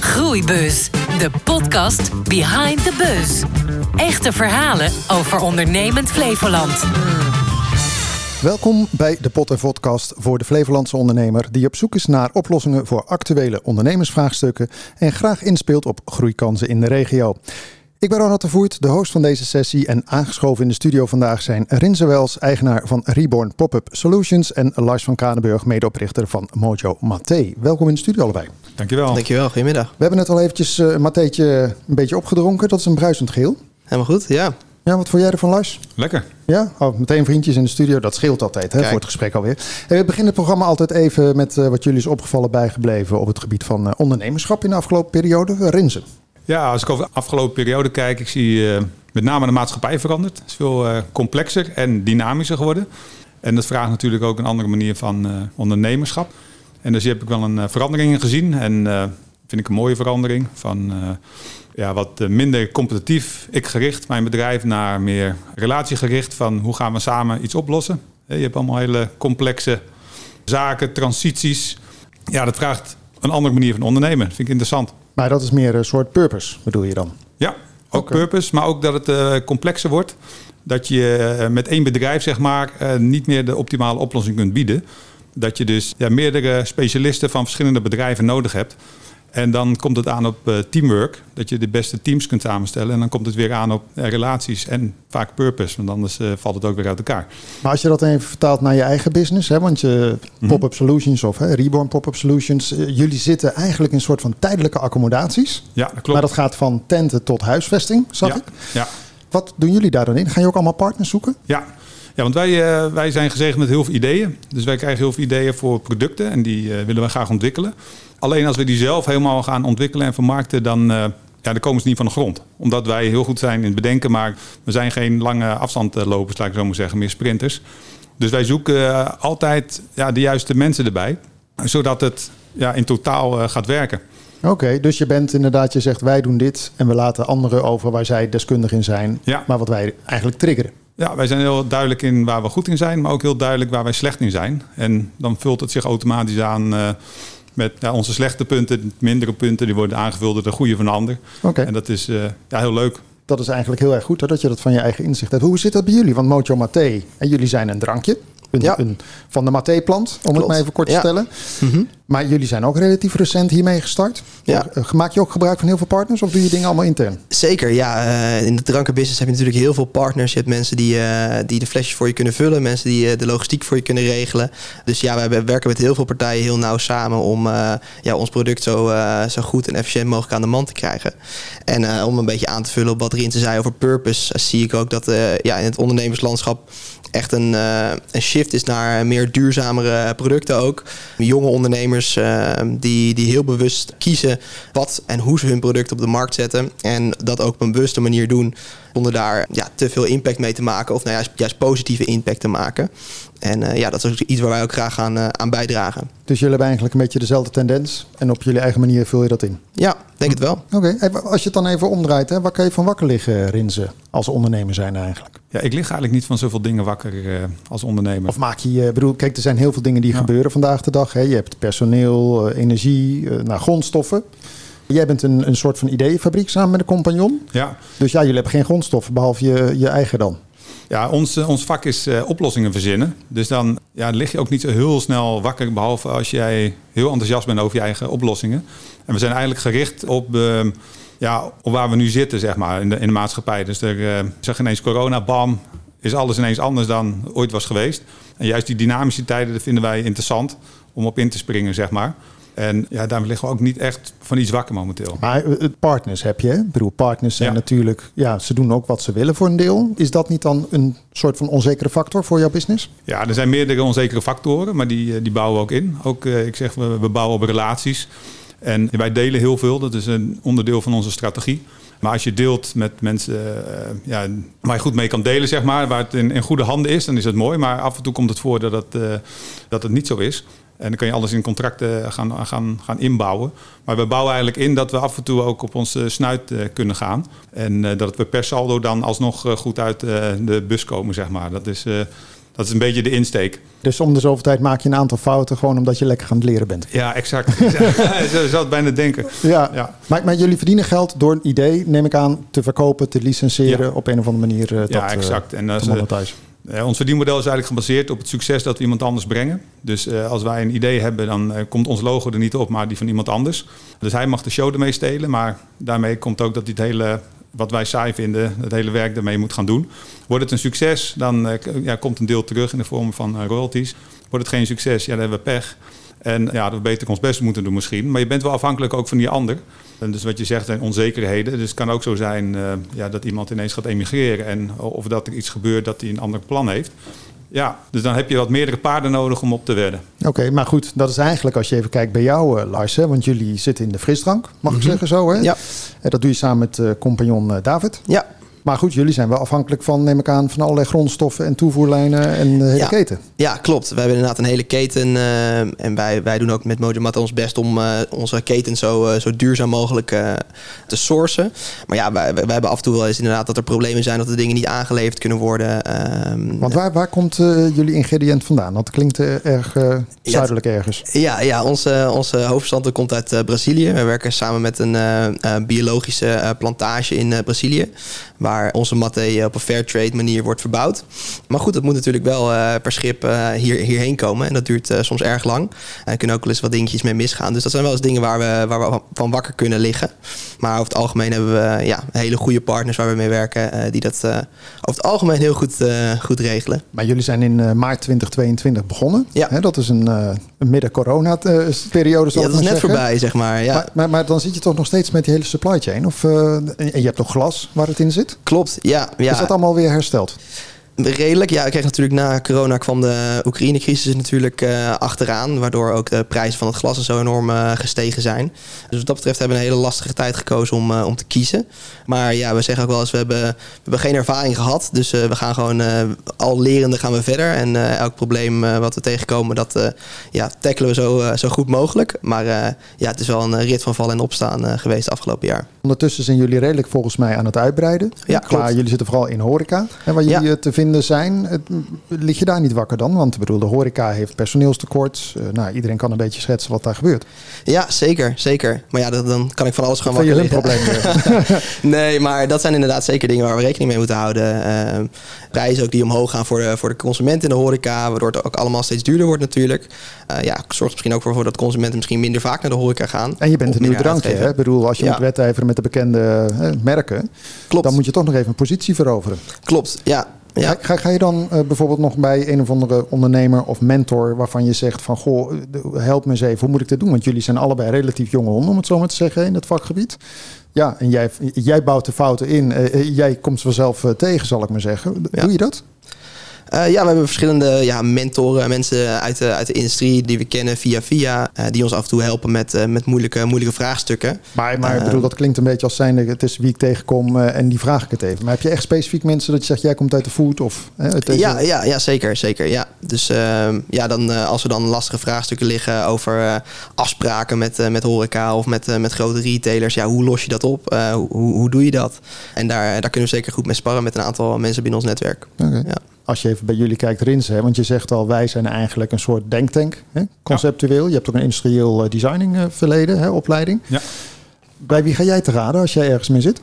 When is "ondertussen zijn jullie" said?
435.82-436.58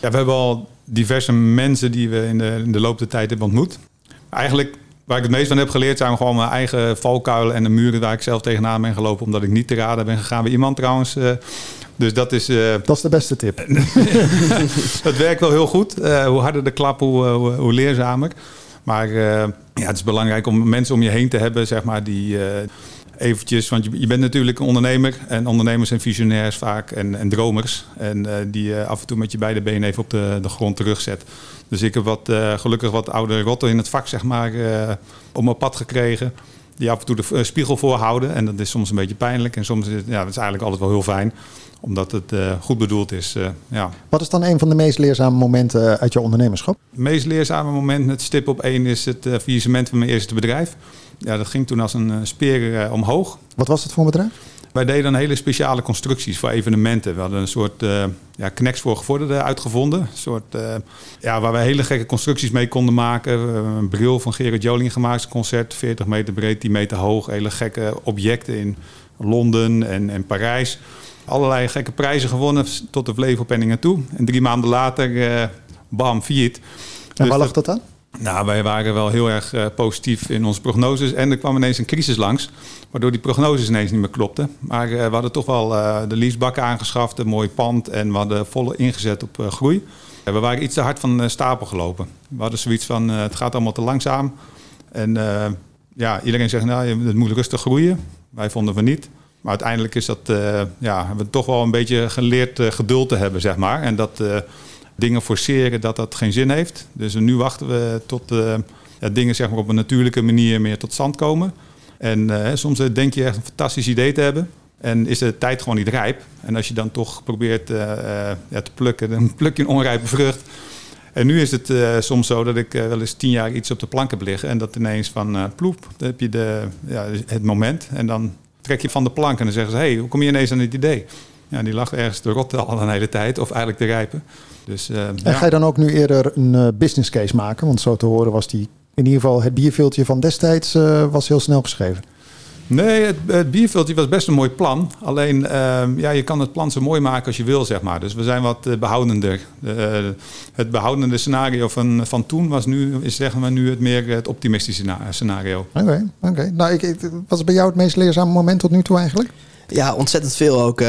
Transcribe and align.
Ja, 0.00 0.10
we 0.10 0.16
hebben 0.16 0.34
al 0.34 0.68
diverse 0.84 1.32
mensen 1.32 1.92
die 1.92 2.08
we 2.08 2.26
in 2.26 2.38
de, 2.38 2.60
in 2.64 2.72
de 2.72 2.80
loop 2.80 2.98
der 2.98 3.08
tijd 3.08 3.28
hebben 3.30 3.46
ontmoet. 3.46 3.78
Eigenlijk 4.30 4.76
waar 5.04 5.16
ik 5.16 5.22
het 5.22 5.32
meest 5.32 5.48
van 5.48 5.56
heb 5.56 5.68
geleerd 5.70 5.98
zijn 5.98 6.16
gewoon 6.16 6.36
mijn 6.36 6.50
eigen 6.50 6.96
valkuilen 6.96 7.54
en 7.54 7.62
de 7.62 7.68
muren 7.68 8.00
waar 8.00 8.12
ik 8.12 8.22
zelf 8.22 8.40
tegenaan 8.42 8.80
ben 8.82 8.94
gelopen 8.94 9.26
omdat 9.26 9.42
ik 9.42 9.50
niet 9.50 9.66
te 9.68 9.74
raden 9.74 10.04
ben 10.04 10.18
gegaan 10.18 10.42
bij 10.42 10.52
iemand 10.52 10.76
trouwens. 10.76 11.16
eh. 11.16 11.30
dus 11.96 12.14
dat 12.14 12.32
is, 12.32 12.46
Dat 12.84 12.96
is 12.96 13.00
de 13.02 13.08
beste 13.08 13.36
tip. 13.36 13.56
dat 15.02 15.16
werkt 15.16 15.40
wel 15.40 15.50
heel 15.50 15.66
goed. 15.66 15.94
Hoe 16.04 16.40
harder 16.40 16.64
de 16.64 16.70
klap, 16.70 17.00
hoe, 17.00 17.26
hoe, 17.26 17.52
hoe 17.52 17.72
leerzamer. 17.72 18.30
Maar 18.88 19.08
eh, 19.08 19.48
ja, 19.74 19.86
het 19.86 19.96
is 19.96 20.02
belangrijk 20.02 20.46
om 20.46 20.68
mensen 20.68 20.94
om 20.94 21.02
je 21.02 21.08
heen 21.08 21.28
te 21.28 21.36
hebben, 21.36 21.66
zeg 21.66 21.84
maar, 21.84 22.04
die 22.04 22.46
eh, 22.46 22.68
eventjes... 23.16 23.68
Want 23.68 23.84
je, 23.84 24.00
je 24.00 24.06
bent 24.06 24.20
natuurlijk 24.20 24.58
een 24.58 24.66
ondernemer 24.66 25.14
en 25.26 25.46
ondernemers 25.46 25.88
zijn 25.88 26.00
visionairs 26.00 26.56
vaak 26.56 26.90
en, 26.90 27.14
en 27.14 27.28
dromers. 27.28 27.84
En 27.96 28.26
eh, 28.26 28.34
die 28.46 28.64
je 28.64 28.86
af 28.86 29.00
en 29.00 29.06
toe 29.06 29.16
met 29.16 29.32
je 29.32 29.38
beide 29.38 29.60
benen 29.60 29.88
even 29.88 30.02
op 30.02 30.10
de, 30.10 30.38
de 30.42 30.48
grond 30.48 30.76
terugzet. 30.76 31.24
Dus 31.68 31.82
ik 31.82 31.94
heb 31.94 32.04
wat, 32.04 32.32
gelukkig 32.56 32.90
wat 32.90 33.10
oude 33.10 33.40
rotten 33.40 33.68
in 33.68 33.76
het 33.76 33.88
vak, 33.88 34.06
zeg 34.06 34.22
maar, 34.22 34.52
op 35.32 35.44
mijn 35.44 35.56
pad 35.56 35.76
gekregen. 35.76 36.32
Die 36.78 36.90
af 36.90 37.00
en 37.00 37.06
toe 37.06 37.16
de 37.16 37.24
eh, 37.32 37.42
spiegel 37.42 37.76
voorhouden. 37.76 38.34
En 38.34 38.44
dat 38.44 38.58
is 38.58 38.70
soms 38.70 38.90
een 38.90 38.96
beetje 38.96 39.14
pijnlijk. 39.14 39.56
En 39.56 39.64
soms 39.64 39.86
is 39.86 39.94
het, 39.94 40.04
ja, 40.06 40.18
dat 40.18 40.28
is 40.28 40.36
eigenlijk 40.36 40.62
altijd 40.62 40.80
wel 40.80 40.90
heel 40.90 41.02
fijn. 41.02 41.32
Omdat 41.80 42.12
het 42.12 42.32
eh, 42.32 42.52
goed 42.60 42.78
bedoeld 42.78 43.12
is. 43.12 43.34
eh, 43.34 43.48
ja. 43.68 43.90
Wat 44.08 44.20
is 44.20 44.28
dan 44.28 44.42
een 44.42 44.58
van 44.58 44.68
de 44.68 44.74
meest 44.74 44.98
leerzame 44.98 45.36
momenten 45.36 45.98
uit 45.98 46.12
je 46.12 46.20
ondernemerschap? 46.20 46.76
Het 46.90 46.98
meest 47.00 47.26
leerzame 47.26 47.70
moment, 47.70 48.10
het 48.10 48.22
stip 48.22 48.48
op 48.48 48.60
één, 48.60 48.86
is 48.86 49.04
het 49.04 49.26
faillissement 49.42 49.88
van 49.88 49.98
mijn 49.98 50.10
eerste 50.10 50.34
bedrijf. 50.34 50.76
Ja, 51.18 51.36
dat 51.36 51.46
ging 51.46 51.66
toen 51.66 51.80
als 51.80 51.94
een 51.94 52.26
speer 52.26 52.92
omhoog. 52.92 53.38
Wat 53.56 53.68
was 53.68 53.82
het 53.82 53.92
voor 53.92 54.04
een 54.04 54.10
bedrijf? 54.10 54.32
Wij 54.72 54.84
deden 54.84 55.02
dan 55.02 55.14
hele 55.14 55.34
speciale 55.34 55.82
constructies 55.82 56.38
voor 56.38 56.50
evenementen. 56.50 57.14
We 57.14 57.20
hadden 57.20 57.40
een 57.40 57.48
soort 57.48 57.82
uh, 57.82 58.04
ja, 58.36 58.48
Knex 58.48 58.80
voor 58.80 58.96
gevorderden 58.96 59.44
uitgevonden. 59.44 60.00
Een 60.00 60.06
soort, 60.12 60.54
uh, 60.54 60.74
ja, 61.20 61.40
waar 61.40 61.52
we 61.52 61.58
hele 61.58 61.84
gekke 61.84 62.06
constructies 62.06 62.50
mee 62.50 62.68
konden 62.68 62.94
maken. 62.94 63.38
Een 63.38 63.88
bril 63.88 64.20
van 64.20 64.32
Gerard 64.32 64.62
Joling 64.62 64.92
gemaakt, 64.92 65.24
een 65.24 65.30
concert, 65.30 65.74
40 65.74 66.06
meter 66.06 66.34
breed, 66.34 66.60
10 66.60 66.70
meter 66.70 66.96
hoog. 66.96 67.26
Hele 67.26 67.50
gekke 67.50 67.94
objecten 68.02 68.58
in 68.58 68.76
Londen 69.16 69.82
en, 69.82 70.10
en 70.10 70.26
Parijs. 70.26 70.78
Allerlei 71.24 71.68
gekke 71.68 71.92
prijzen 71.92 72.28
gewonnen 72.28 72.66
tot 72.90 73.06
de 73.06 73.14
Flevopenningen 73.14 73.78
toe. 73.78 74.00
En 74.16 74.24
drie 74.24 74.40
maanden 74.40 74.70
later, 74.70 75.10
uh, 75.10 75.44
bam, 75.88 76.22
failliet. 76.22 76.56
En 76.56 76.62
dus 77.14 77.28
waar 77.28 77.38
lag 77.38 77.52
dat 77.52 77.68
aan? 77.68 77.80
Nou, 78.16 78.46
wij 78.46 78.62
waren 78.62 78.94
wel 78.94 79.08
heel 79.08 79.30
erg 79.30 79.54
uh, 79.54 79.66
positief 79.74 80.28
in 80.28 80.44
onze 80.44 80.60
prognoses. 80.60 81.12
En 81.12 81.30
er 81.30 81.38
kwam 81.38 81.56
ineens 81.56 81.78
een 81.78 81.84
crisis 81.84 82.16
langs, 82.16 82.50
waardoor 82.90 83.10
die 83.10 83.20
prognoses 83.20 83.68
ineens 83.68 83.90
niet 83.90 84.00
meer 84.00 84.10
klopten. 84.10 84.56
Maar 84.58 84.88
uh, 84.88 85.06
we 85.06 85.12
hadden 85.12 85.32
toch 85.32 85.46
wel 85.46 85.74
uh, 85.74 86.00
de 86.08 86.16
leasebakken 86.16 86.62
aangeschaft, 86.62 87.18
een 87.18 87.26
mooi 87.26 87.48
pand 87.48 87.88
en 87.88 88.10
we 88.10 88.16
hadden 88.16 88.46
volle 88.46 88.76
ingezet 88.76 89.22
op 89.22 89.46
groei. 89.48 89.86
we 90.24 90.38
waren 90.38 90.62
iets 90.62 90.74
te 90.74 90.80
hard 90.80 90.98
van 90.98 91.30
stapel 91.30 91.66
gelopen. 91.66 92.06
We 92.28 92.40
hadden 92.40 92.58
zoiets 92.58 92.84
van, 92.84 93.08
het 93.08 93.36
gaat 93.36 93.54
allemaal 93.54 93.72
te 93.72 93.80
langzaam. 93.80 94.34
En 94.92 95.14
ja, 95.94 96.22
iedereen 96.22 96.48
zegt, 96.48 96.64
nou, 96.64 97.06
het 97.06 97.16
moet 97.16 97.30
rustig 97.30 97.60
groeien. 97.60 98.04
Wij 98.30 98.50
vonden 98.50 98.74
we 98.74 98.82
niet. 98.82 99.08
Maar 99.40 99.50
uiteindelijk 99.50 99.94
is 99.94 100.06
dat, 100.06 100.18
ja, 100.78 101.06
hebben 101.06 101.24
we 101.24 101.30
toch 101.30 101.46
wel 101.46 101.62
een 101.62 101.70
beetje 101.70 102.10
geleerd 102.10 102.60
geduld 102.60 103.08
te 103.08 103.16
hebben, 103.16 103.40
zeg 103.40 103.56
maar. 103.56 103.82
En 103.82 103.96
dat 103.96 104.22
dingen 104.98 105.22
forceren 105.22 105.80
dat 105.80 105.96
dat 105.96 106.14
geen 106.14 106.32
zin 106.32 106.50
heeft. 106.50 106.86
Dus 106.92 107.14
nu 107.14 107.36
wachten 107.36 107.68
we 107.68 108.00
tot 108.06 108.32
uh, 108.32 108.54
ja, 109.00 109.08
dingen 109.08 109.34
zeg 109.34 109.50
maar, 109.50 109.58
op 109.58 109.68
een 109.68 109.74
natuurlijke 109.74 110.22
manier 110.22 110.60
meer 110.60 110.78
tot 110.78 110.92
stand 110.92 111.16
komen. 111.16 111.52
En 111.98 112.20
uh, 112.20 112.50
soms 112.54 112.78
denk 112.92 113.14
je 113.14 113.24
echt 113.24 113.36
een 113.36 113.42
fantastisch 113.42 113.88
idee 113.88 114.12
te 114.12 114.20
hebben. 114.20 114.50
En 114.80 115.06
is 115.06 115.18
de 115.18 115.38
tijd 115.38 115.62
gewoon 115.62 115.78
niet 115.78 115.88
rijp. 115.88 116.22
En 116.40 116.56
als 116.56 116.68
je 116.68 116.74
dan 116.74 116.90
toch 116.90 117.24
probeert 117.24 117.66
te 117.66 118.36
plukken, 118.74 119.10
dan 119.10 119.34
pluk 119.36 119.56
je 119.56 119.62
een 119.62 119.68
onrijpe 119.68 120.06
vrucht. 120.06 120.40
En 121.12 121.26
nu 121.26 121.40
is 121.40 121.50
het 121.50 121.72
soms 122.04 122.26
zo 122.26 122.44
dat 122.44 122.56
ik 122.56 122.72
wel 122.72 123.00
eens 123.00 123.12
tien 123.12 123.30
jaar 123.30 123.52
iets 123.52 123.70
op 123.70 123.80
de 123.80 123.86
plank 123.86 124.10
heb 124.10 124.20
liggen. 124.20 124.48
En 124.48 124.58
dat 124.58 124.76
ineens 124.76 125.08
van 125.08 125.52
ploep, 125.56 125.86
dan 125.96 126.08
heb 126.08 126.20
je 126.20 126.28
de, 126.28 126.62
ja, 126.86 127.06
het 127.26 127.42
moment. 127.42 127.88
En 127.92 128.06
dan 128.06 128.34
trek 128.60 128.82
je 128.82 128.90
van 128.90 129.04
de 129.04 129.10
plank 129.10 129.38
en 129.38 129.44
dan 129.44 129.54
zeggen 129.54 129.72
ze... 129.72 129.78
hé, 129.78 129.84
hey, 129.84 129.96
hoe 129.96 130.08
kom 130.08 130.22
je 130.22 130.28
ineens 130.28 130.52
aan 130.52 130.58
dit 130.58 130.74
idee? 130.74 131.04
Ja, 131.48 131.62
die 131.62 131.74
lag 131.74 131.92
ergens 131.92 132.18
te 132.18 132.30
rotten 132.30 132.66
al 132.66 132.82
een 132.82 132.90
hele 132.90 133.08
tijd. 133.08 133.38
Of 133.38 133.50
eigenlijk 133.50 133.78
te 133.78 133.86
rijpen. 133.86 134.22
Dus, 134.64 134.90
uh, 134.90 135.06
en 135.06 135.16
ja. 135.16 135.32
ga 135.32 135.44
je 135.44 135.50
dan 135.50 135.64
ook 135.64 135.76
nu 135.76 135.88
eerder 135.92 136.32
een 136.34 136.54
uh, 136.54 136.68
business 136.74 137.10
case 137.10 137.36
maken? 137.36 137.66
Want 137.66 137.80
zo 137.80 137.96
te 137.96 138.06
horen 138.06 138.32
was 138.32 138.48
die, 138.48 138.68
in 138.94 139.04
ieder 139.04 139.20
geval 139.20 139.42
het 139.42 139.54
bierveeltje 139.54 140.04
van 140.04 140.20
destijds 140.20 140.74
uh, 140.74 141.04
was 141.10 141.28
heel 141.28 141.40
snel 141.40 141.62
geschreven. 141.62 142.02
Nee, 142.66 143.04
het, 143.04 143.16
het 143.26 143.50
bierveeltje 143.50 143.94
was 143.94 144.08
best 144.08 144.28
een 144.28 144.34
mooi 144.34 144.50
plan. 144.50 144.90
Alleen, 145.02 145.46
ehm, 145.46 145.98
ja, 145.98 146.10
je 146.10 146.22
kan 146.22 146.40
het 146.40 146.52
plan 146.52 146.70
zo 146.70 146.80
mooi 146.80 147.00
maken 147.00 147.26
als 147.26 147.36
je 147.36 147.44
wil, 147.44 147.64
zeg 147.64 147.80
maar. 147.80 148.00
Dus 148.00 148.14
we 148.14 148.22
zijn 148.22 148.42
wat 148.42 148.78
behoudender. 148.78 149.40
het 150.54 150.70
behoudende 150.70 151.18
scenario 151.18 151.68
van, 151.68 152.06
van 152.06 152.26
toen 152.26 152.48
was 152.48 152.66
nu, 152.66 152.96
is 153.00 153.16
zeggen 153.16 153.40
we 153.40 153.50
nu 153.50 153.70
het 153.70 153.80
meer 153.80 154.08
het 154.08 154.28
optimistische 154.28 154.84
scenario. 155.10 155.66
Oké, 155.74 155.82
okay, 155.82 156.06
oké. 156.20 156.30
Okay. 156.30 156.48
Nou, 156.48 156.72
ik, 156.72 156.96
was 157.28 157.44
bij 157.44 157.54
jou 157.54 157.66
het 157.66 157.76
meest 157.76 157.96
leerzame 157.96 158.32
moment 158.32 158.60
tot 158.60 158.70
nu 158.70 158.82
toe 158.82 158.98
eigenlijk? 158.98 159.30
Ja, 159.70 159.94
ontzettend 159.94 160.34
veel 160.34 160.62
ook. 160.62 160.80
Uh, 160.80 160.88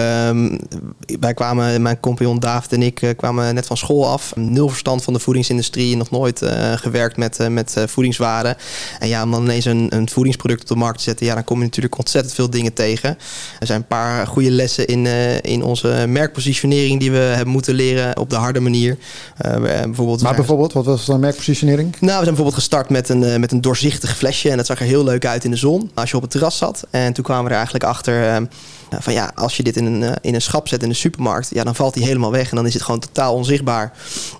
wij 1.19 1.33
kwamen, 1.33 1.81
mijn 1.81 2.00
compagnon 2.00 2.39
David 2.39 2.74
en 2.74 2.81
ik 2.81 3.01
uh, 3.01 3.09
kwamen 3.17 3.53
net 3.53 3.65
van 3.65 3.77
school 3.77 4.07
af. 4.07 4.36
Nul 4.36 4.69
verstand 4.69 5.03
van 5.03 5.13
de 5.13 5.19
voedingsindustrie, 5.19 5.98
nog 5.98 6.09
nooit 6.09 6.41
uh, 6.41 6.71
gewerkt 6.74 7.17
met, 7.17 7.39
uh, 7.39 7.48
met 7.48 7.75
voedingswaren. 7.86 8.55
En 9.00 9.07
ja, 9.07 9.24
om 9.24 9.31
dan 9.31 9.43
ineens 9.43 9.65
een, 9.65 9.88
een 9.89 10.09
voedingsproduct 10.09 10.62
op 10.62 10.67
de 10.67 10.75
markt 10.75 10.98
te 10.98 11.03
zetten, 11.03 11.25
ja, 11.25 11.33
dan 11.33 11.43
kom 11.43 11.57
je 11.57 11.63
natuurlijk 11.63 11.98
ontzettend 11.98 12.33
veel 12.33 12.50
dingen 12.50 12.74
tegen. 12.74 13.17
Er 13.59 13.67
zijn 13.67 13.79
een 13.79 13.88
paar 13.88 14.27
goede 14.27 14.51
lessen 14.51 14.88
in, 14.88 15.05
in 15.41 15.63
onze 15.63 16.05
merkpositionering 16.07 17.00
die 17.00 17.12
we 17.12 17.17
hebben 17.17 17.53
moeten 17.53 17.74
leren 17.74 18.17
op 18.17 18.29
de 18.29 18.36
harde 18.36 18.59
manier. 18.59 18.98
bijvoorbeeld, 19.38 20.21
maar 20.21 20.36
bijvoorbeeld, 20.36 20.74
wat 20.74 20.86
was 20.86 21.05
de 21.05 21.17
merkpositionering? 21.17 21.91
Nou, 21.91 22.05
we 22.05 22.12
zijn 22.12 22.24
bijvoorbeeld 22.24 22.55
gestart 22.55 22.89
met 22.89 23.09
een, 23.09 23.39
met 23.39 23.51
een 23.51 23.62
doorzichtig 23.62 24.17
flesje 24.17 24.50
en 24.50 24.57
dat 24.57 24.65
zag 24.65 24.79
er 24.79 24.86
heel 24.86 25.03
leuk 25.03 25.25
uit 25.25 25.43
in 25.43 25.51
de 25.51 25.57
zon 25.57 25.91
als 25.93 26.09
je 26.09 26.15
op 26.15 26.21
het 26.21 26.31
terras 26.31 26.57
zat. 26.57 26.83
En 26.89 27.13
toen 27.13 27.24
kwamen 27.24 27.43
we 27.43 27.50
er 27.50 27.55
eigenlijk 27.55 27.86
achter 27.86 28.27
ehm, 28.27 28.45
nou, 28.89 29.03
van 29.03 29.13
ja, 29.13 29.31
als 29.36 29.58
je 29.58 29.63
dit 29.63 29.77
in 29.77 29.86
een, 29.86 30.01
uh, 30.01 30.12
in 30.22 30.34
een 30.34 30.41
schap 30.41 30.67
zet 30.67 30.84
in 30.84 30.89
de 30.89 30.96
supermarkt, 30.96 31.50
ja, 31.53 31.63
dan 31.63 31.75
valt 31.75 31.93
die 31.93 32.03
helemaal 32.03 32.31
weg 32.31 32.50
en 32.50 32.55
dan 32.55 32.65
is 32.65 32.74
het 32.74 32.84
gewoon 32.84 33.00
totaal 33.00 33.34
onzichtbaar. 33.34 33.91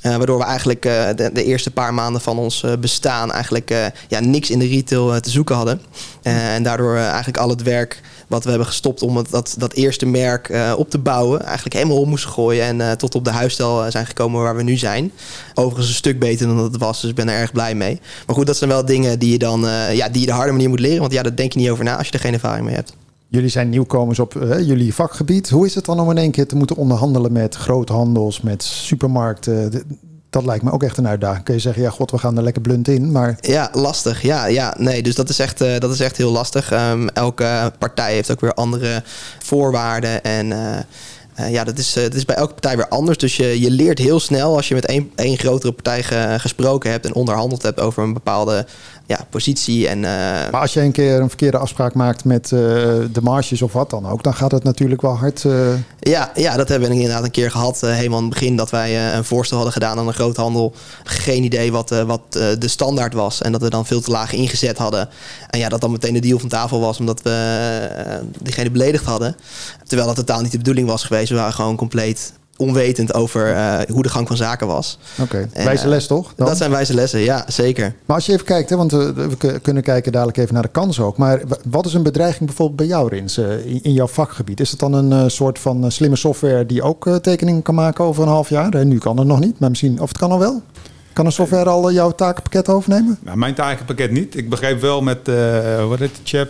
Uh, 0.01 0.15
waardoor 0.15 0.38
we 0.38 0.44
eigenlijk 0.44 0.86
uh, 0.86 1.08
de, 1.15 1.44
eerste 1.44 1.72
paar 1.72 1.94
maanden 1.94 2.22
van 2.22 2.38
ons 2.38 2.65
bestaan 2.79 3.32
eigenlijk 3.32 3.91
ja, 4.08 4.20
niks 4.20 4.50
in 4.50 4.60
de 4.60 4.68
retail 4.68 5.20
te 5.20 5.29
zoeken 5.29 5.56
hadden. 5.56 5.82
en 6.22 6.63
daardoor 6.63 6.98
eigenlijk 6.98 7.38
al 7.38 7.50
het 7.50 7.63
werk 7.63 8.01
wat 8.27 8.44
we 8.44 8.50
hebben 8.50 8.68
gestopt 8.68 9.01
om 9.01 9.24
dat, 9.29 9.56
dat 9.58 9.74
eerste 9.74 10.06
merk 10.06 10.53
op 10.77 10.89
te 10.89 10.98
bouwen, 10.98 11.44
eigenlijk 11.44 11.75
helemaal 11.75 12.00
om 12.00 12.10
moesten 12.10 12.32
gooien 12.32 12.82
en 12.82 12.98
tot 12.98 13.15
op 13.15 13.25
de 13.25 13.32
huisstijl 13.32 13.91
zijn 13.91 14.06
gekomen 14.06 14.41
waar 14.41 14.56
we 14.56 14.63
nu 14.63 14.77
zijn. 14.77 15.12
Overigens 15.53 15.88
een 15.88 15.94
stuk 15.94 16.20
beter 16.20 16.48
dan 16.48 16.56
dat 16.58 16.72
het 16.72 16.82
was, 16.82 17.01
dus 17.01 17.10
ik 17.10 17.15
ben 17.15 17.29
er 17.29 17.39
erg 17.39 17.51
blij 17.51 17.75
mee. 17.75 18.00
Maar 18.25 18.36
goed, 18.36 18.48
dat 18.48 18.58
zijn 18.58 18.70
wel 18.70 18.86
dingen 18.86 19.20
die 19.20 19.32
je 19.32 19.39
dan 19.39 19.62
ja, 19.91 20.10
die 20.10 20.22
je 20.22 20.27
de 20.27 20.34
harde 20.34 20.51
manier 20.51 20.70
moet 20.70 20.79
leren, 20.79 21.00
want 21.00 21.13
ja, 21.13 21.24
daar 21.24 21.36
denk 21.36 21.53
je 21.53 21.60
niet 21.60 21.70
over 21.70 21.84
na 21.84 21.98
als 21.98 22.08
je 22.08 22.13
er 22.13 22.20
geen 22.20 22.34
ervaring 22.34 22.65
mee 22.65 22.75
hebt. 22.75 22.94
Jullie 23.32 23.50
zijn 23.50 23.70
nieuwkomers 23.70 24.20
op 24.20 24.36
uh, 24.36 24.60
jullie 24.60 24.94
vakgebied. 24.94 25.50
Hoe 25.50 25.66
is 25.66 25.76
het 25.76 25.86
dan 25.86 26.00
om 26.00 26.10
in 26.10 26.18
één 26.18 26.32
keer 26.32 26.48
te 26.48 26.56
moeten 26.56 26.76
onderhandelen 26.76 27.32
met 27.32 27.56
groothandels, 27.56 28.42
met 28.42 28.64
supermarkten? 28.64 29.84
Dat 30.30 30.46
lijkt 30.46 30.64
me 30.64 30.72
ook 30.72 30.84
echt 30.84 30.98
een 30.98 31.08
uitdaging. 31.08 31.44
Kun 31.44 31.54
je 31.54 31.60
zeggen, 31.60 31.82
ja, 31.82 31.90
god, 31.90 32.12
we 32.12 32.18
gaan 32.18 32.38
er 32.38 32.44
lekker 32.44 32.62
blunt 32.62 32.88
in. 32.88 33.12
Maar... 33.12 33.38
Ja, 33.42 33.70
lastig. 33.74 34.22
Ja, 34.22 34.46
ja, 34.46 34.76
nee. 34.78 35.04
Dus 35.04 35.16
dat 35.16 35.30
is 35.30 35.40
echt, 35.40 35.62
uh, 35.62 35.78
dat 35.78 35.92
is 35.92 36.00
echt 36.00 36.18
heel 36.18 36.32
lastig. 36.32 36.72
Um, 36.74 37.10
elke 37.10 37.74
partij 37.80 38.14
heeft 38.14 38.32
ook 38.32 38.42
weer 38.42 38.54
andere 38.54 39.04
voorwaarden. 39.40 40.24
En 40.24 40.46
uh, 40.46 41.50
ja, 41.52 41.64
dat 41.64 41.78
is, 41.78 41.94
dat 41.94 42.14
is 42.14 42.26
bij 42.26 42.36
elke 42.36 42.54
partij 42.54 42.76
weer 42.76 42.88
anders. 42.88 43.18
Dus 43.18 43.38
je, 43.38 43.60
je 43.60 43.72
leert 43.72 44.00
heel 44.00 44.20
snel 44.20 44.56
als 44.56 44.68
je 44.68 44.74
met 44.74 44.86
één, 44.86 45.12
één 45.16 45.38
grotere 45.38 45.72
partij 45.72 46.04
ge, 46.04 46.36
gesproken 46.40 46.92
hebt 46.92 47.06
en 47.06 47.14
onderhandeld 47.14 47.62
hebt 47.62 47.80
over 47.80 48.04
een 48.04 48.14
bepaalde 48.14 48.66
ja, 49.10 49.25
positie. 49.30 49.88
En, 49.88 49.98
uh... 49.98 50.04
Maar 50.51 50.62
als 50.62 50.74
je 50.74 50.82
een 50.82 50.92
keer 50.92 51.20
een 51.20 51.28
verkeerde 51.28 51.58
afspraak 51.58 51.94
maakt 51.94 52.24
met 52.24 52.51
uh, 52.51 52.60
de 53.12 53.22
marges 53.22 53.62
of 53.62 53.74
wat 53.74 53.89
dan 53.89 54.08
ook, 54.08 54.24
dan 54.24 54.34
gaat 54.34 54.51
het 54.51 54.63
natuurlijk 54.63 55.01
wel 55.01 55.18
hard. 55.18 55.44
Uh... 55.44 55.70
Ja, 56.00 56.32
ja, 56.36 56.58
dat 56.58 56.70
hebben 56.70 56.89
we 56.89 56.96
inderdaad 56.96 57.24
een 57.24 57.32
keer 57.32 57.51
gehad. 57.51 57.82
helemaal 57.82 58.18
in 58.18 58.25
het 58.25 58.34
begin 58.34 58.56
dat 58.56 58.70
wij 58.70 59.16
een 59.16 59.24
voorstel 59.24 59.56
hadden 59.56 59.74
gedaan 59.74 59.98
aan 59.98 60.08
een 60.08 60.13
groothandel. 60.13 60.74
Geen 61.04 61.44
idee 61.44 61.72
wat, 61.72 61.89
wat 61.89 62.22
de 62.32 62.68
standaard 62.68 63.13
was. 63.13 63.42
En 63.42 63.51
dat 63.51 63.62
we 63.62 63.70
dan 63.70 63.86
veel 63.86 64.01
te 64.01 64.12
laag 64.12 64.34
ingezet 64.34 64.78
hadden. 64.78 65.10
En 65.50 65.60
ja, 65.60 65.70
dat 65.70 65.82
dan 65.82 65.92
meteen 65.92 66.13
de 66.13 66.20
deal 66.20 66.39
van 66.39 66.50
tafel 66.50 66.80
was 66.80 67.00
omdat 67.00 67.22
we 67.22 68.22
diegene 68.42 68.72
beledigd 68.72 69.06
hadden. 69.06 69.36
Terwijl 69.84 70.08
dat 70.08 70.18
totaal 70.18 70.42
niet 70.42 70.51
de 70.51 70.58
bedoeling 70.58 70.88
was 70.88 71.04
geweest. 71.04 71.30
We 71.30 71.36
waren 71.36 71.54
gewoon 71.54 71.75
compleet 71.75 72.32
onwetend 72.60 73.13
over 73.13 73.54
uh, 73.54 73.80
hoe 73.89 74.04
de 74.04 74.10
gang 74.10 74.28
van 74.28 74.38
zaken 74.38 74.68
was. 74.68 74.98
Oké, 75.22 75.48
okay. 75.51 75.66
wijze 75.66 75.88
les 75.88 76.08
toch? 76.08 76.34
Dan? 76.36 76.48
Dat 76.48 76.58
zijn 76.58 76.72
wijze 76.72 76.94
lessen, 76.94 77.20
ja, 77.20 77.44
zeker. 77.48 77.94
Maar 78.06 78.16
als 78.16 78.25
je 78.25 78.34
even 78.34 78.46
kijkt, 78.46 78.70
hè, 78.70 78.75
want 78.75 78.94
uh, 78.94 79.10
we 79.10 79.60
kunnen 79.62 79.84
kijken 79.84 80.12
dadelijk 80.12 80.38
even 80.38 80.54
naar 80.54 80.63
de 80.63 80.70
kansen 80.70 81.04
ook. 81.04 81.18
Maar 81.18 81.42
wat 81.70 81.86
is 81.86 81.94
een 81.94 82.04
bedreiging 82.04 82.46
bijvoorbeeld 82.46 82.78
bij 82.78 82.88
jou, 82.88 83.10
Rins, 83.10 83.38
uh, 83.38 83.66
in, 83.66 83.84
in, 83.84 83.94
jouw 83.94 84.08
vakgebied? 84.08 84.60
Is 84.60 84.72
het 84.72 84.80
dan 84.80 84.94
een 84.94 85.32
soort 85.32 85.60
van 85.60 85.92
slimme 85.92 86.16
software 86.16 86.66
die 86.66 86.82
ook 86.82 87.10
tekeningen 87.22 87.62
kan 87.62 87.75
maken 87.75 88.04
over 88.04 88.24
een 88.24 88.30
half 88.30 88.50
jaar? 88.50 88.86
nu 88.86 88.98
kan 88.98 89.18
het 89.18 89.28
nog 89.28 89.39
niet, 89.39 89.60
maar 89.60 89.70
misschien, 89.70 90.01
of 90.01 90.08
het 90.08 90.18
kan 90.18 90.32
al 90.32 90.39
wel? 90.39 90.62
Kan 91.13 91.25
een 91.25 91.32
software 91.32 91.70
al 91.70 91.92
jouw 91.92 92.12
takenpakket 92.12 92.70
overnemen? 92.70 93.18
Nou, 93.22 93.38
mijn 93.38 93.54
takenpakket 93.54 94.12
niet. 94.12 94.38
Ik 94.38 94.50
begreep 94.50 94.82
wel 94.82 95.01
met, 95.01 95.20
wat 95.88 96.00
heet 96.00 96.12
het, 96.18 96.22
chat? 96.24 96.48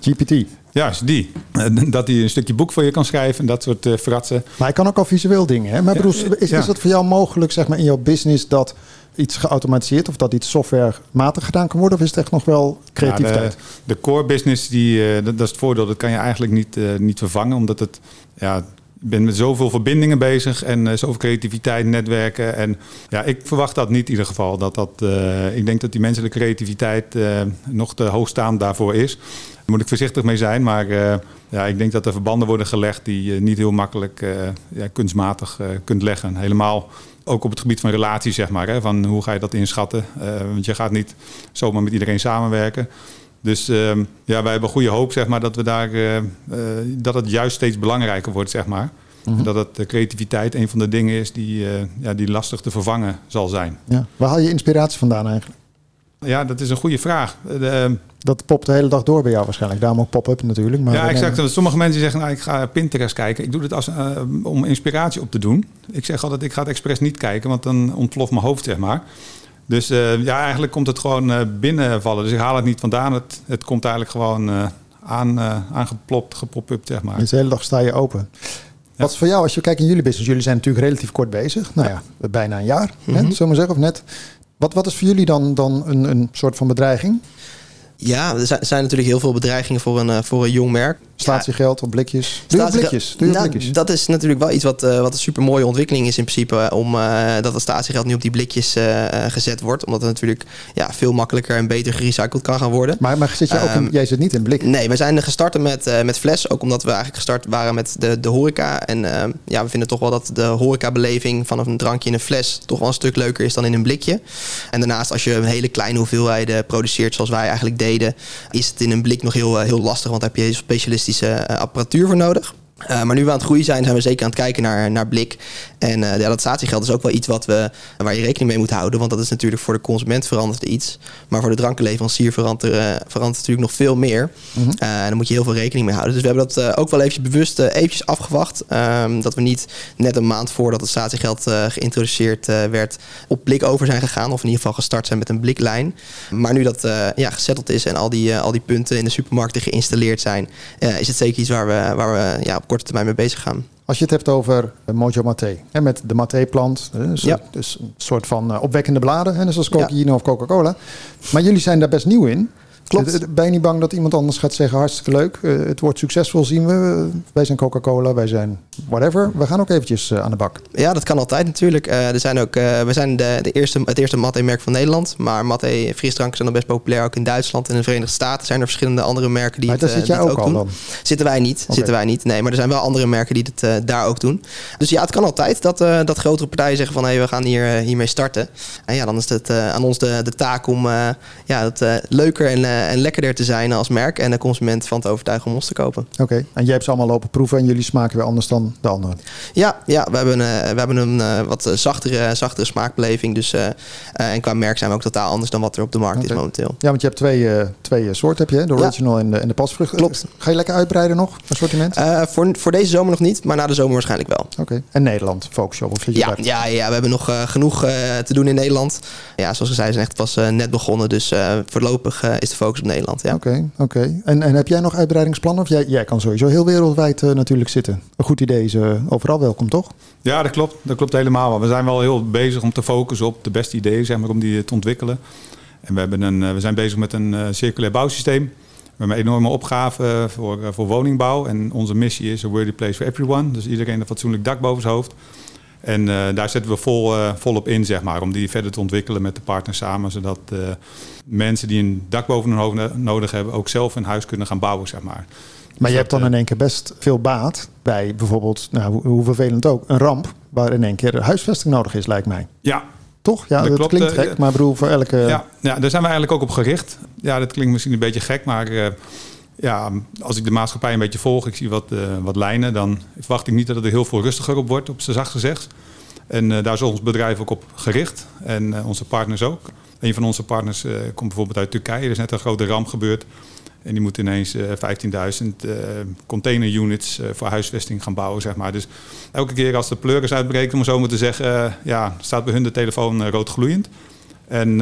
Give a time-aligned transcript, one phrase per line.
[0.00, 0.46] GPT.
[0.74, 1.32] Ja, is die.
[1.52, 4.42] Eh, dat hij een stukje boek voor je kan schrijven en dat soort uh, fratsen.
[4.44, 5.72] Maar hij kan ook al visueel dingen.
[5.72, 5.82] Hè?
[5.82, 8.74] Maar broers, is, is het voor jou mogelijk zeg maar, in jouw business dat
[9.14, 11.98] iets geautomatiseerd of dat iets softwarematig gedaan kan worden?
[11.98, 13.52] Of is het echt nog wel creativiteit?
[13.52, 15.86] Ja, de, de, core business, die, uh, dat, dat, is het voordeel.
[15.86, 18.00] Dat kan je eigenlijk niet, uh, niet vervangen, omdat het...
[18.34, 22.56] Ja, ik ben met zoveel verbindingen bezig en zoveel creativiteit, netwerken.
[22.56, 22.76] En
[23.08, 24.58] ja, ik verwacht dat niet in ieder geval.
[24.58, 25.02] Dat dat,
[25.54, 27.16] ik denk dat die menselijke creativiteit
[27.68, 29.18] nog te hoogstaand daarvoor is.
[29.64, 31.14] Daar moet ik voorzichtig mee zijn, maar uh,
[31.48, 34.30] ja, ik denk dat er verbanden worden gelegd die je niet heel makkelijk uh,
[34.68, 36.36] ja, kunstmatig uh, kunt leggen.
[36.36, 36.88] Helemaal
[37.24, 38.68] ook op het gebied van relaties, zeg maar.
[38.68, 40.04] Hè, van hoe ga je dat inschatten?
[40.52, 41.14] want je gaat niet
[41.52, 42.88] zomaar met iedereen samenwerken.
[43.40, 45.90] Dus ehm, ja, wij hebben goede hoop, zeg maar, dat we daar
[46.86, 48.90] dat het juist steeds belangrijker wordt, zeg maar.
[49.24, 49.44] Mm -hmm.
[49.44, 51.66] Dat het, de creativiteit een van de dingen is die,
[52.00, 53.78] ja, die lastig te vervangen zal zijn.
[53.84, 54.06] Ja.
[54.16, 55.58] Waar haal je inspiratie vandaan eigenlijk?
[56.24, 57.36] Ja, dat is een goede vraag.
[57.42, 59.80] De, dat popt de hele dag door bij jou waarschijnlijk.
[59.80, 60.82] Daarom ook pop-up natuurlijk.
[60.82, 61.36] Maar ja, exact.
[61.36, 61.50] Nemen...
[61.50, 63.44] Sommige mensen zeggen, nou, ik ga Pinterest kijken.
[63.44, 64.10] Ik doe dit als, uh,
[64.42, 65.64] om inspiratie op te doen.
[65.90, 68.76] Ik zeg altijd, ik ga het expres niet kijken, want dan ontploft mijn hoofd, zeg
[68.76, 69.02] maar.
[69.66, 72.24] Dus uh, ja, eigenlijk komt het gewoon uh, binnenvallen.
[72.24, 73.12] Dus ik haal het niet vandaan.
[73.12, 74.70] Het, het komt eigenlijk gewoon
[75.04, 75.40] aan,
[75.72, 77.18] aangeplopt, gepop-up, zeg maar.
[77.18, 78.28] Dus de hele dag sta je open.
[78.96, 81.30] Wat is voor jou, als je kijkt in jullie business, jullie zijn natuurlijk relatief kort
[81.30, 81.74] bezig.
[81.74, 83.14] Nou ja, bijna een jaar, mm -hmm.
[83.14, 84.02] hè, zullen we maar zeggen, of net.
[84.56, 87.20] Wat, wat is voor jullie dan, dan een, een soort van bedreiging?
[87.96, 90.98] Ja, er zijn, natuurlijk heel veel bedreigingen voor een, voor een jong merk.
[91.16, 92.44] Statiegeld op blikjes.
[92.46, 93.14] Doe je blikjes?
[93.18, 93.72] Doe je nou, blikjes?
[93.72, 96.70] Dat is natuurlijk wel iets wat, uh, wat een super mooie ontwikkeling is in principe.
[96.74, 99.84] Om uh, dat het statiegeld nu op die blikjes uh, gezet wordt.
[99.84, 102.96] Omdat het natuurlijk ja, veel makkelijker en beter gerecycled kan gaan worden.
[103.00, 104.62] Maar, maar zit jij, ook in, Um, jij zit niet in blik?
[104.62, 106.50] Nee, we zijn gestart met, met fles.
[106.50, 108.86] Ook omdat we eigenlijk gestart waren met de, de horeca.
[108.86, 108.98] En
[109.44, 112.78] ja, we vinden toch wel dat de horecabeleving van een drankje in een fles toch
[112.78, 114.20] wel een stuk leuker is dan in een blikje.
[114.70, 117.78] En daarnaast als je een hele kleine hoeveelheden produceert zoals wij eigenlijk
[118.50, 120.10] Is het in een blik nog heel, heel lastig.
[120.10, 122.54] Want dan heb je specialistische apparatuur voor nodig.
[122.90, 124.90] Uh, maar nu we aan het groeien zijn, zijn we zeker aan het kijken naar,
[124.90, 125.36] naar blik.
[125.78, 128.58] En uh, ja, dat statiegeld is ook wel iets wat we, waar je rekening mee
[128.58, 128.98] moet houden.
[128.98, 130.98] Want dat is natuurlijk voor de consument verandert iets.
[131.28, 134.30] Maar voor de drankenleverancier verandert, uh, verandert natuurlijk nog veel meer.
[134.52, 134.70] Mm -hmm.
[134.70, 136.14] en daar moet je heel veel rekening mee houden.
[136.14, 138.62] Dus we hebben dat ook wel eventjes bewust eventjes afgewacht.
[138.72, 142.96] Um, dat we niet net een maand voordat het statiegeld geïntroduceerd werd
[143.28, 144.32] op blik over zijn gegaan.
[144.32, 145.94] Of in ieder geval gestart zijn met een bliklijn.
[146.30, 146.80] Maar nu dat
[147.16, 150.48] ja, gezetteld is en al die, al die punten in de supermarkten geïnstalleerd zijn...
[150.78, 153.66] is het zeker iets waar we, waar we ja, op korte termijn mee bezig gaan.
[153.84, 157.40] Als je het hebt over Mojo Maté, hè, met de Maté-plant, dus, ja.
[157.50, 160.14] dus een soort van opwekkende bladen, hè, zoals cocaïne ja.
[160.14, 160.76] of Coca-Cola.
[161.32, 162.50] Maar jullie zijn daar best nieuw in.
[162.86, 163.34] Klopt.
[163.34, 166.44] Ben je niet bang dat iemand anders gaat zeggen, hartstikke leuk, uh, het wordt succesvol,
[166.44, 167.08] zien we.
[167.32, 169.30] Wij zijn Coca-Cola, wij zijn whatever.
[169.34, 170.60] We gaan ook eventjes uh, aan de bak.
[170.72, 171.88] Ja, dat kan altijd natuurlijk.
[171.88, 175.14] Uh, er zijn ook, we zijn de, de eerste, het eerste Matte-merk van Nederland.
[175.18, 177.04] Maar Matte frisdranken zijn nog best populair.
[177.04, 179.88] Ook in Duitsland en de Verenigde Staten zijn er verschillende andere merken die maar het,
[179.88, 180.54] daar zit jij ook, ook al doen.
[180.54, 180.68] dan?
[181.02, 181.62] Zitten wij niet.
[181.62, 181.76] Okay.
[181.76, 182.24] Zitten wij niet.
[182.24, 184.44] Nee, maar er zijn wel andere merken die het daar ook doen.
[184.78, 187.44] Dus ja, het kan altijd dat, dat grotere partijen zeggen van hé, hey, we gaan
[187.44, 188.48] hier, hiermee starten.
[188.84, 190.86] En ja, dan is het aan ons de, de taak om
[191.44, 195.08] ja, het leuker en, en lekkerder te zijn als merk en de consument van te
[195.08, 196.06] overtuigen om ons te kopen.
[196.12, 196.46] Oké, okay.
[196.52, 199.18] en jij hebt ze allemaal lopen proeven en jullie smaken weer anders dan de anderen?
[199.52, 203.34] Ja, ja we hebben, uh, we hebben een uh, wat zachtere, zachtere smaakbeleving.
[203.34, 203.54] Dus,
[204.12, 206.30] en qua merk zijn we ook totaal anders dan wat er op de markt okay.
[206.30, 206.74] is momenteel.
[206.78, 207.48] Ja, want je hebt twee,
[207.80, 209.20] twee soorten, heb je, de original ja.
[209.20, 209.94] en, de, en de pasvrucht.
[209.94, 210.24] Klopt.
[210.38, 211.96] Ga je lekker uitbreiden nog, assortiment?
[212.28, 214.46] voor, voor deze zomer nog niet, maar na de zomer waarschijnlijk wel.
[214.50, 214.82] Oké, okay.
[214.90, 215.92] en Nederland, focus op?
[215.92, 217.80] Of je ja, ja, ja, we hebben nog genoeg
[218.24, 218.98] te doen in Nederland.
[219.36, 221.08] Ja, zoals ik zei, zijn echt pas net begonnen.
[221.08, 221.32] Dus
[221.66, 223.22] voorlopig is de focus op Nederland.
[223.22, 223.34] Ja.
[223.34, 223.82] Oké, oké.
[223.82, 224.20] Okay.
[224.24, 225.62] En, en heb jij nog uitbreidingsplannen?
[225.62, 228.02] Of jij, jij kan sowieso heel wereldwijd uh, natuurlijk zitten.
[228.16, 229.92] Een goed idee is uh, overal welkom, toch?
[230.22, 230.74] Ja, dat klopt.
[230.82, 231.60] Dat klopt helemaal.
[231.60, 234.38] We zijn wel heel bezig om te focussen op de beste ideeën, zeg maar, om
[234.38, 235.18] die te ontwikkelen.
[235.80, 238.42] En we, hebben een, uh, we zijn bezig met een circulair bouwsysteem.
[238.42, 241.46] We hebben een enorme opgave voor, voor woningbouw.
[241.46, 243.50] En onze missie is a worthy place for everyone.
[243.50, 245.14] Dus iedereen een fatsoenlijk dak boven zijn hoofd.
[245.84, 248.80] En uh, daar zetten we vol, uh, volop in, zeg maar, om die verder te
[248.80, 250.10] ontwikkelen met de partners samen.
[250.10, 250.58] Zodat uh,
[251.24, 254.58] mensen die een dak boven hun hoofd nodig hebben, ook zelf een huis kunnen gaan
[254.58, 255.24] bouwen, zeg maar.
[255.24, 259.24] Maar dus je hebt dan in één keer best veel baat bij bijvoorbeeld, nou, hoe,
[259.24, 262.46] vervelend ook, een ramp waar in één keer huisvesting nodig is, lijkt mij.
[262.60, 262.84] Ja,
[263.22, 263.46] toch?
[263.48, 265.16] Ja, dat, dat klopt, klinkt gek, maar bedoel voor elke...
[265.16, 266.98] Ja, ja, daar zijn we eigenlijk ook op gericht.
[267.14, 268.86] Ja, dat klinkt misschien een beetje gek, maar uh,
[269.56, 272.98] ja, als ik de maatschappij een beetje volg, ik zie wat, uh, wat lijnen, dan
[273.18, 275.66] verwacht ik niet dat het er heel veel rustiger op wordt, op z'n zacht gezegd.
[276.26, 279.60] En uh, daar is ons bedrijf ook op gericht en uh, onze partners ook.
[280.00, 283.24] Een van onze partners komt bijvoorbeeld uit Turkije, er is net een grote ramp gebeurd.
[283.82, 284.62] En die moet ineens 15.000
[286.26, 288.72] container units voor huisvesting gaan bouwen, zeg maar.
[288.72, 288.86] Dus
[289.32, 292.62] elke keer als de pleuris uitbreekt, om zo maar te zeggen, ja, staat bij hun
[292.62, 293.88] de telefoon rood gloeiend.
[294.48, 294.76] En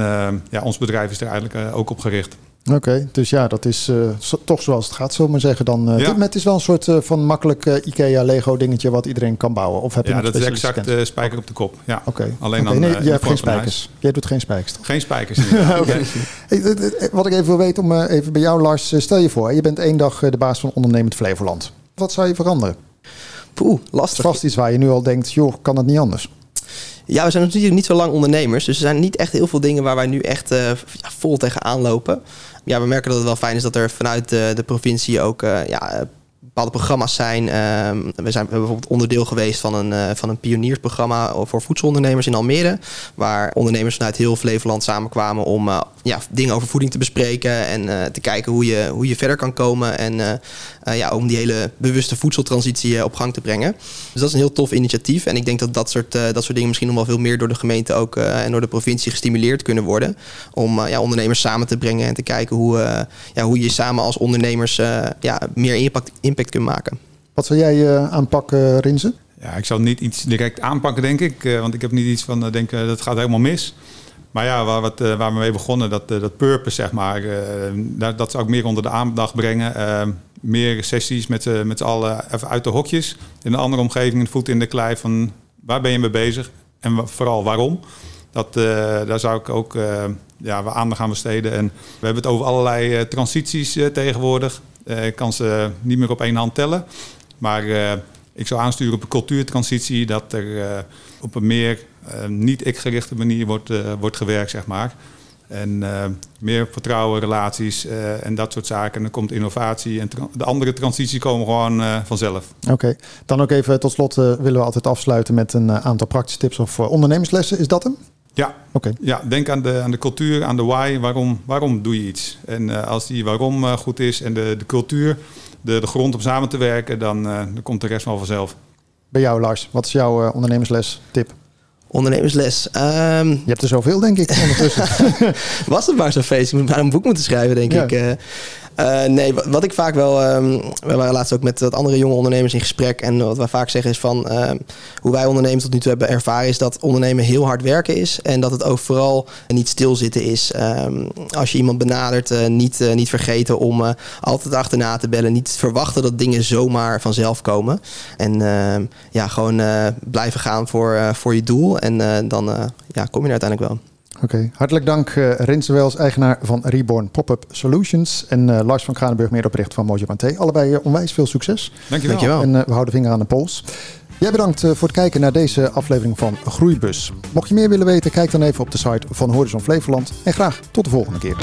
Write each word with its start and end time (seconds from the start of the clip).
ja, 0.51 0.63
ons 0.63 0.79
bedrijf 0.79 1.11
is 1.11 1.21
er 1.21 1.27
eigenlijk 1.27 1.75
ook 1.75 1.91
op 1.91 2.01
gericht. 2.01 2.37
Oké, 2.65 2.75
okay, 2.75 3.09
dus 3.13 3.31
ja, 3.31 3.49
dat 3.49 3.65
is 3.65 3.89
uh, 3.89 4.09
zo, 4.19 4.39
toch 4.45 4.63
zoals 4.63 4.87
het 4.87 4.95
gaat, 4.95 5.11
zullen 5.11 5.27
we 5.27 5.33
maar 5.33 5.41
zeggen. 5.41 5.65
Dan, 5.65 5.95
uh, 5.95 5.99
ja. 5.99 6.19
Het 6.19 6.35
is 6.35 6.45
wel 6.45 6.55
een 6.55 6.61
soort 6.61 6.87
uh, 6.87 7.01
van 7.01 7.25
makkelijk 7.25 7.67
IKEA-Lego-dingetje 7.85 8.91
wat 8.91 9.07
iedereen 9.07 9.37
kan 9.37 9.53
bouwen. 9.53 9.83
Of 9.83 9.95
heb 9.95 10.07
je 10.07 10.13
ja, 10.13 10.21
dat 10.21 10.35
is 10.35 10.45
exact 10.45 11.07
spijker 11.07 11.39
op 11.39 11.47
de 11.47 11.53
kop. 11.53 11.75
Ja, 11.85 12.03
oké. 12.05 12.09
Okay. 12.09 12.37
Alleen 12.39 12.61
okay, 12.61 12.73
dan, 12.73 12.81
nee, 12.81 13.03
jij 13.03 13.13
hebt 13.13 13.27
geen 13.27 13.37
spijkers. 13.37 13.91
Jij 13.99 14.13
doet 14.13 14.27
geen 14.27 14.41
spijkers. 14.41 14.73
Toch? 14.73 14.87
Geen 14.87 15.01
spijkers. 15.01 15.39
okay. 15.81 16.03
hey, 16.49 17.11
wat 17.13 17.27
ik 17.27 17.33
even 17.33 17.47
wil 17.47 17.59
weten, 17.59 17.83
om 17.83 18.01
even 18.03 18.33
bij 18.33 18.43
jou, 18.43 18.63
Lars, 18.63 18.95
stel 18.97 19.19
je 19.19 19.31
voor, 19.31 19.53
je 19.53 19.61
bent 19.61 19.79
één 19.79 19.97
dag 19.97 20.19
de 20.19 20.37
baas 20.37 20.61
van 20.61 20.71
ondernemend 20.75 21.15
Flevoland. 21.15 21.73
Wat 21.95 22.13
zou 22.13 22.29
je 22.29 22.35
veranderen? 22.35 22.77
Poeh, 23.55 23.81
lastig. 23.91 24.25
Vast 24.25 24.45
iets 24.45 24.55
waar 24.55 24.73
je 24.73 24.79
nu 24.79 24.89
al 24.89 25.03
denkt, 25.03 25.33
joh, 25.33 25.55
kan 25.63 25.75
dat 25.75 25.87
niet 25.87 25.99
anders? 25.99 26.29
Ja, 27.13 27.25
we 27.25 27.31
zijn 27.31 27.45
natuurlijk 27.45 27.75
niet 27.75 27.85
zo 27.85 27.95
lang 27.95 28.13
ondernemers. 28.13 28.65
Dus 28.65 28.77
er 28.77 28.83
zijn 28.83 29.01
niet 29.01 29.17
echt 29.17 29.33
heel 29.33 29.47
veel 29.47 29.61
dingen 29.61 29.83
waar 29.83 29.95
wij 29.95 30.07
nu 30.07 30.19
echt 30.19 30.49
ja, 30.49 30.77
vol 31.01 31.37
tegenaan 31.37 31.81
lopen. 31.81 32.23
Ja, 32.65 32.81
we 32.81 32.87
merken 32.87 33.09
dat 33.09 33.19
het 33.19 33.27
wel 33.27 33.37
fijn 33.37 33.57
is 33.57 33.63
dat 33.63 33.77
er 33.77 33.91
vanuit 33.91 34.29
de, 34.29 34.53
de 34.55 34.63
provincie 34.63 35.21
ook 35.21 35.43
uh, 35.43 35.67
ja, 35.67 36.09
bepaalde 36.39 36.71
programma's 36.71 37.15
zijn. 37.15 37.49
Ehm, 37.49 38.11
we 38.15 38.31
zijn 38.31 38.47
bijvoorbeeld 38.47 38.87
onderdeel 38.87 39.25
geweest 39.25 39.61
van 39.61 39.75
een, 39.75 39.91
uh, 39.91 40.11
van 40.15 40.29
een 40.29 40.39
pioniersprogramma 40.39 41.35
voor 41.45 41.63
voedselondernemers 41.63 42.27
in 42.27 42.35
Almere. 42.35 42.79
Waar 43.15 43.51
ondernemers 43.55 43.97
vanuit 43.97 44.17
heel 44.17 44.37
Flevoland 44.37 44.83
samenkwamen 44.83 45.45
om 45.45 45.69
ja, 46.03 46.19
dingen 46.31 46.55
over 46.55 46.69
voeding 46.69 46.93
te 46.93 46.99
bespreken. 46.99 47.67
En 47.67 48.13
te 48.13 48.21
kijken 48.21 48.53
hoe 48.53 48.67
je, 48.67 48.89
hoe 48.93 49.09
je 49.09 49.17
verder 49.17 49.37
kan 49.37 49.53
komen. 49.53 49.99
En 49.99 50.41
ja, 50.85 51.11
om 51.11 51.27
die 51.27 51.37
hele 51.37 51.71
bewuste 51.77 52.17
voedseltransitie 52.17 53.05
op 53.05 53.15
gang 53.15 53.33
te 53.33 53.41
brengen. 53.41 53.73
Dus 54.13 54.21
dat 54.21 54.29
is 54.29 54.33
een 54.33 54.41
heel 54.41 54.53
tof 54.53 54.73
initiatief. 54.73 55.27
En 55.27 55.37
ik 55.37 55.45
denk 55.45 55.59
dat 55.59 55.75
dat 55.75 55.91
soort, 55.91 56.13
dat 56.13 56.43
soort 56.43 56.47
dingen 56.47 56.67
misschien 56.67 56.89
nog 56.89 56.97
wel 56.97 57.07
veel 57.07 57.19
meer 57.19 57.39
door 57.39 57.49
de 57.49 57.55
gemeente 57.55 57.93
ook 57.93 58.17
en 58.17 58.51
door 58.51 58.61
de 58.61 58.67
provincie 58.67 59.11
gestimuleerd 59.11 59.63
kunnen 59.63 59.85
worden. 59.85 60.17
Om 60.53 60.87
ja, 60.87 61.01
ondernemers 61.01 61.41
samen 61.41 61.67
te 61.67 61.77
brengen 61.77 62.07
en 62.07 62.15
te 62.15 62.23
kijken 62.23 62.57
hoe, 62.57 63.07
ja, 63.35 63.43
hoe 63.43 63.61
je 63.61 63.71
samen 63.71 64.05
als 64.05 64.19
ondernemers 64.19 64.77
ja, 65.21 65.41
meer 65.55 65.75
impact, 65.75 66.11
impact 66.21 66.51
kunt 66.51 66.65
maken. 66.65 66.99
Wat 67.35 67.47
zou 67.47 67.59
jij 67.59 67.77
uh, 67.77 68.13
aanpakken, 68.13 68.81
Rinze? 68.81 69.15
Ja, 69.41 69.57
ik 69.57 69.65
zal 69.65 69.79
niet 69.79 70.01
iets 70.01 70.23
direct 70.23 70.61
aanpakken, 70.61 71.03
denk 71.03 71.21
ik. 71.21 71.59
Want 71.61 71.75
ik 71.75 71.81
heb 71.81 71.91
niet 71.91 72.07
iets 72.07 72.23
van, 72.23 72.45
uh, 72.45 72.53
denk 72.53 72.71
dat 72.71 73.01
gaat 73.01 73.17
helemaal 73.17 73.39
mis. 73.39 73.75
Maar 74.31 74.45
ja, 74.45 74.65
waar, 74.65 74.81
wat, 74.81 74.99
waar 74.99 75.33
we 75.33 75.39
mee 75.39 75.53
begonnen, 75.53 75.91
dat, 75.91 76.09
dat 76.09 76.37
purpose, 76.37 76.75
zeg 76.75 76.93
maar. 76.93 77.23
dat, 77.75 78.19
dat 78.19 78.31
zou 78.31 78.43
ik 78.43 78.49
meer 78.49 78.65
onder 78.65 78.83
de 78.83 78.89
aandacht 78.89 79.35
brengen. 79.35 79.75
Meer 80.43 80.85
sessies 80.85 81.27
met, 81.27 81.65
met 81.65 81.79
z'n 81.79 81.85
allen 81.85 82.35
even 82.35 82.49
uit 82.49 82.65
de 82.65 82.71
hokjes. 82.71 83.17
In 83.43 83.53
een 83.53 83.59
andere 83.59 83.83
omgeving, 83.83 84.31
voet 84.31 84.49
in 84.49 84.59
de 84.59 84.67
klei 84.67 84.97
van 84.97 85.33
waar 85.65 85.81
ben 85.81 85.91
je 85.91 85.99
mee 85.99 86.11
bezig? 86.11 86.51
En 86.81 87.09
vooral 87.09 87.45
waarom? 87.45 87.81
Dat, 88.31 88.53
daar 89.07 89.21
zou 89.21 89.39
ik 89.39 89.49
ook 89.49 89.77
ja, 90.37 90.63
aandacht 90.65 91.01
aan 91.01 91.09
besteden. 91.09 91.53
En 91.53 91.67
we 91.99 92.07
hebben 92.07 92.23
het 92.23 92.33
over 92.33 92.47
allerlei 92.47 93.09
transities 93.09 93.73
tegenwoordig. 93.93 94.61
Eh, 94.85 95.07
ik 95.07 95.17
kan 95.17 95.33
ze 95.33 95.71
niet 95.81 95.99
meer 95.99 96.11
op 96.11 96.21
één 96.21 96.37
hand 96.37 96.55
tellen. 96.55 96.85
Maar 97.39 97.69
eh, 97.69 97.93
ik 98.33 98.47
zou 98.47 98.61
aansturen 98.61 98.95
op 98.95 99.03
een 99.03 99.09
cultuurtransitie 99.09 100.07
dat 100.07 100.33
er 100.33 100.63
eh, 100.63 100.79
op 101.21 101.35
een 101.35 101.47
meer 101.47 101.79
niet-ik-gerichte 102.29 103.15
manier 103.15 103.47
wordt, 103.47 103.71
wordt 104.01 104.17
gewerkt, 104.17 104.51
zeg 104.51 104.67
maar. 104.67 104.95
En 105.53 105.85
meer 106.39 106.69
vertrouwen, 106.73 107.21
relaties 107.21 107.87
en 108.23 108.35
dat 108.35 108.53
soort 108.53 108.67
zaken. 108.67 108.95
En 108.95 109.03
dan 109.03 109.11
komt 109.11 109.33
innovatie 109.33 110.01
en 110.01 110.09
de 110.37 110.45
andere 110.45 110.73
transities 110.73 111.19
komen 111.19 111.47
gewoon 111.47 112.05
vanzelf. 112.05 112.55
Oké, 112.71 112.97
dan 113.27 113.41
ook 113.41 113.51
even 113.51 113.81
tot 113.81 113.93
slot 113.93 114.15
willen 114.15 114.53
we 114.53 114.59
altijd 114.59 114.87
afsluiten 114.87 115.35
met 115.35 115.53
een 115.53 115.71
aantal 115.71 116.07
praktische 116.07 116.39
tips 116.39 116.59
of 116.59 116.81
ondernemerslessen. 116.81 117.59
Is 117.59 117.69
dat 117.69 117.83
hem? 117.83 117.97
Ja, 118.35 118.55
Oké. 118.73 118.93
ja 119.01 119.21
denk 119.29 119.49
aan 119.49 119.63
de, 119.63 119.81
aan 119.81 119.91
de 119.91 119.99
cultuur, 119.99 120.45
aan 120.45 120.57
de 120.57 120.65
why. 120.65 120.99
Waarom, 120.99 121.41
waarom 121.45 121.83
doe 121.83 122.03
je 122.03 122.09
iets? 122.09 122.39
En 122.47 122.69
uh, 122.69 122.87
als 122.87 123.07
die 123.07 123.25
waarom 123.25 123.65
uh, 123.65 123.73
goed 123.73 124.01
is 124.01 124.23
en 124.23 124.35
de, 124.35 124.55
de 124.59 124.67
cultuur, 124.67 125.19
de, 125.61 125.81
de 125.81 125.87
grond 125.87 126.15
om 126.15 126.21
samen 126.21 126.49
te 126.49 126.57
werken, 126.57 126.99
dan, 126.99 127.27
uh, 127.27 127.39
dan 127.39 127.63
komt 127.63 127.81
de 127.81 127.87
rest 127.87 128.05
wel 128.05 128.19
vanzelf. 128.19 128.57
Bij 129.09 129.21
jou, 129.21 129.41
Lars, 129.41 129.69
wat 129.71 129.87
is 129.87 129.93
jouw 129.93 130.31
ondernemersles 130.31 131.01
tip? 131.11 131.33
Ondernemersles. 131.93 132.69
Um, 132.77 133.29
je 133.29 133.43
hebt 133.47 133.63
er 133.63 133.69
zoveel, 133.69 134.01
denk 134.01 134.19
ik, 134.19 134.31
ondertussen. 134.43 134.85
Was 135.67 135.87
het 135.87 135.97
maar 135.97 136.13
zo'n 136.13 136.23
feest. 136.23 136.53
Ik 136.53 136.59
moet 136.59 136.69
maar 136.69 136.79
een 136.79 136.91
boek 136.91 137.05
moeten 137.05 137.25
schrijven, 137.25 137.55
denk 137.55 137.73
ja. 137.73 137.83
ik. 137.83 138.17
Uh, 138.81 139.05
nee, 139.05 139.35
wat, 139.35 139.65
ik 139.65 139.73
vaak 139.73 139.95
wel. 139.95 140.35
Um, 140.35 140.63
we 140.87 140.95
waren 140.95 141.13
laatst 141.13 141.33
ook 141.33 141.43
met 141.43 141.61
wat 141.61 141.75
andere 141.75 141.99
jonge 141.99 142.15
ondernemers 142.15 142.55
in 142.55 142.61
gesprek. 142.61 143.01
En 143.01 143.19
wat 143.19 143.37
wij 143.37 143.49
vaak 143.49 143.69
zeggen 143.69 143.91
is 143.91 143.99
van. 143.99 144.27
Uh, 144.33 144.51
hoe 145.01 145.13
wij 145.13 145.27
ondernemers 145.27 145.63
tot 145.63 145.73
nu 145.73 145.79
toe 145.79 145.91
hebben 145.91 146.09
ervaren. 146.09 146.49
Is 146.49 146.59
dat 146.59 146.79
ondernemen 146.81 147.25
heel 147.25 147.45
hard 147.45 147.63
werken 147.63 147.97
is. 147.97 148.19
En 148.23 148.41
dat 148.41 148.51
het 148.51 148.65
ook 148.65 148.79
vooral 148.79 149.27
niet 149.49 149.69
stilzitten 149.69 150.23
is. 150.23 150.53
Um, 150.57 151.09
als 151.37 151.53
je 151.53 151.59
iemand 151.59 151.79
benadert, 151.79 152.31
uh, 152.31 152.47
niet, 152.47 152.81
niet 152.95 153.09
vergeten 153.09 153.59
om 153.59 153.95
altijd 154.21 154.55
achterna 154.55 154.97
te 154.97 155.09
bellen. 155.09 155.33
Niet 155.33 155.55
verwachten 155.59 156.03
dat 156.03 156.19
dingen 156.19 156.43
zomaar 156.43 157.01
vanzelf 157.01 157.41
komen. 157.41 157.81
En 158.17 158.41
ja, 159.11 159.29
gewoon 159.29 159.63
blijven 160.01 160.41
gaan 160.41 160.69
voor, 160.69 160.99
voor 161.13 161.35
je 161.35 161.43
doel. 161.43 161.79
En 161.79 162.29
dan 162.29 162.45
ja, 162.93 163.05
kom 163.05 163.21
je 163.21 163.33
er 163.33 163.41
uiteindelijk 163.41 163.71
wel. 163.71 163.92
Oké, 164.23 164.51
hartelijk 164.55 164.87
dank 164.87 165.15
uh, 165.15 165.35
Rinse 165.35 165.73
Wels, 165.73 165.97
eigenaar 165.97 166.39
van 166.43 166.61
Reborn 166.65 167.11
Pop-Up 167.11 167.45
Solutions. 167.51 168.27
En 168.29 168.49
uh, 168.49 168.61
Lars 168.65 168.85
van 168.85 168.95
Kranenburg, 168.95 169.31
medeoprichter 169.31 169.75
van 169.75 169.87
Mojo 169.87 170.05
Panté. 170.05 170.35
Allebei 170.39 170.73
uh, 170.73 170.79
onwijs 170.83 171.13
veel 171.13 171.27
succes. 171.27 171.73
Dankjewel. 171.89 172.19
Dankjewel. 172.19 172.43
En 172.43 172.67
we 172.67 172.73
houden 172.73 172.95
vinger 172.95 173.11
aan 173.11 173.19
de 173.19 173.25
pols. 173.25 173.65
Jij 174.19 174.31
bedankt 174.31 174.61
voor 174.61 174.89
het 174.89 174.93
kijken 174.93 175.21
naar 175.21 175.33
deze 175.33 175.71
aflevering 175.71 176.19
van 176.19 176.37
Groeibus. 176.47 177.13
Mocht 177.33 177.49
je 177.49 177.55
meer 177.55 177.69
willen 177.69 177.87
weten, 177.87 178.11
kijk 178.11 178.31
dan 178.31 178.43
even 178.43 178.61
op 178.61 178.71
de 178.71 178.79
site 178.79 179.07
van 179.11 179.31
Horizon 179.31 179.61
Flevoland. 179.61 180.13
En 180.25 180.33
graag 180.33 180.61
tot 180.71 180.85
de 180.85 180.91
volgende 180.91 181.19
keer. 181.19 181.37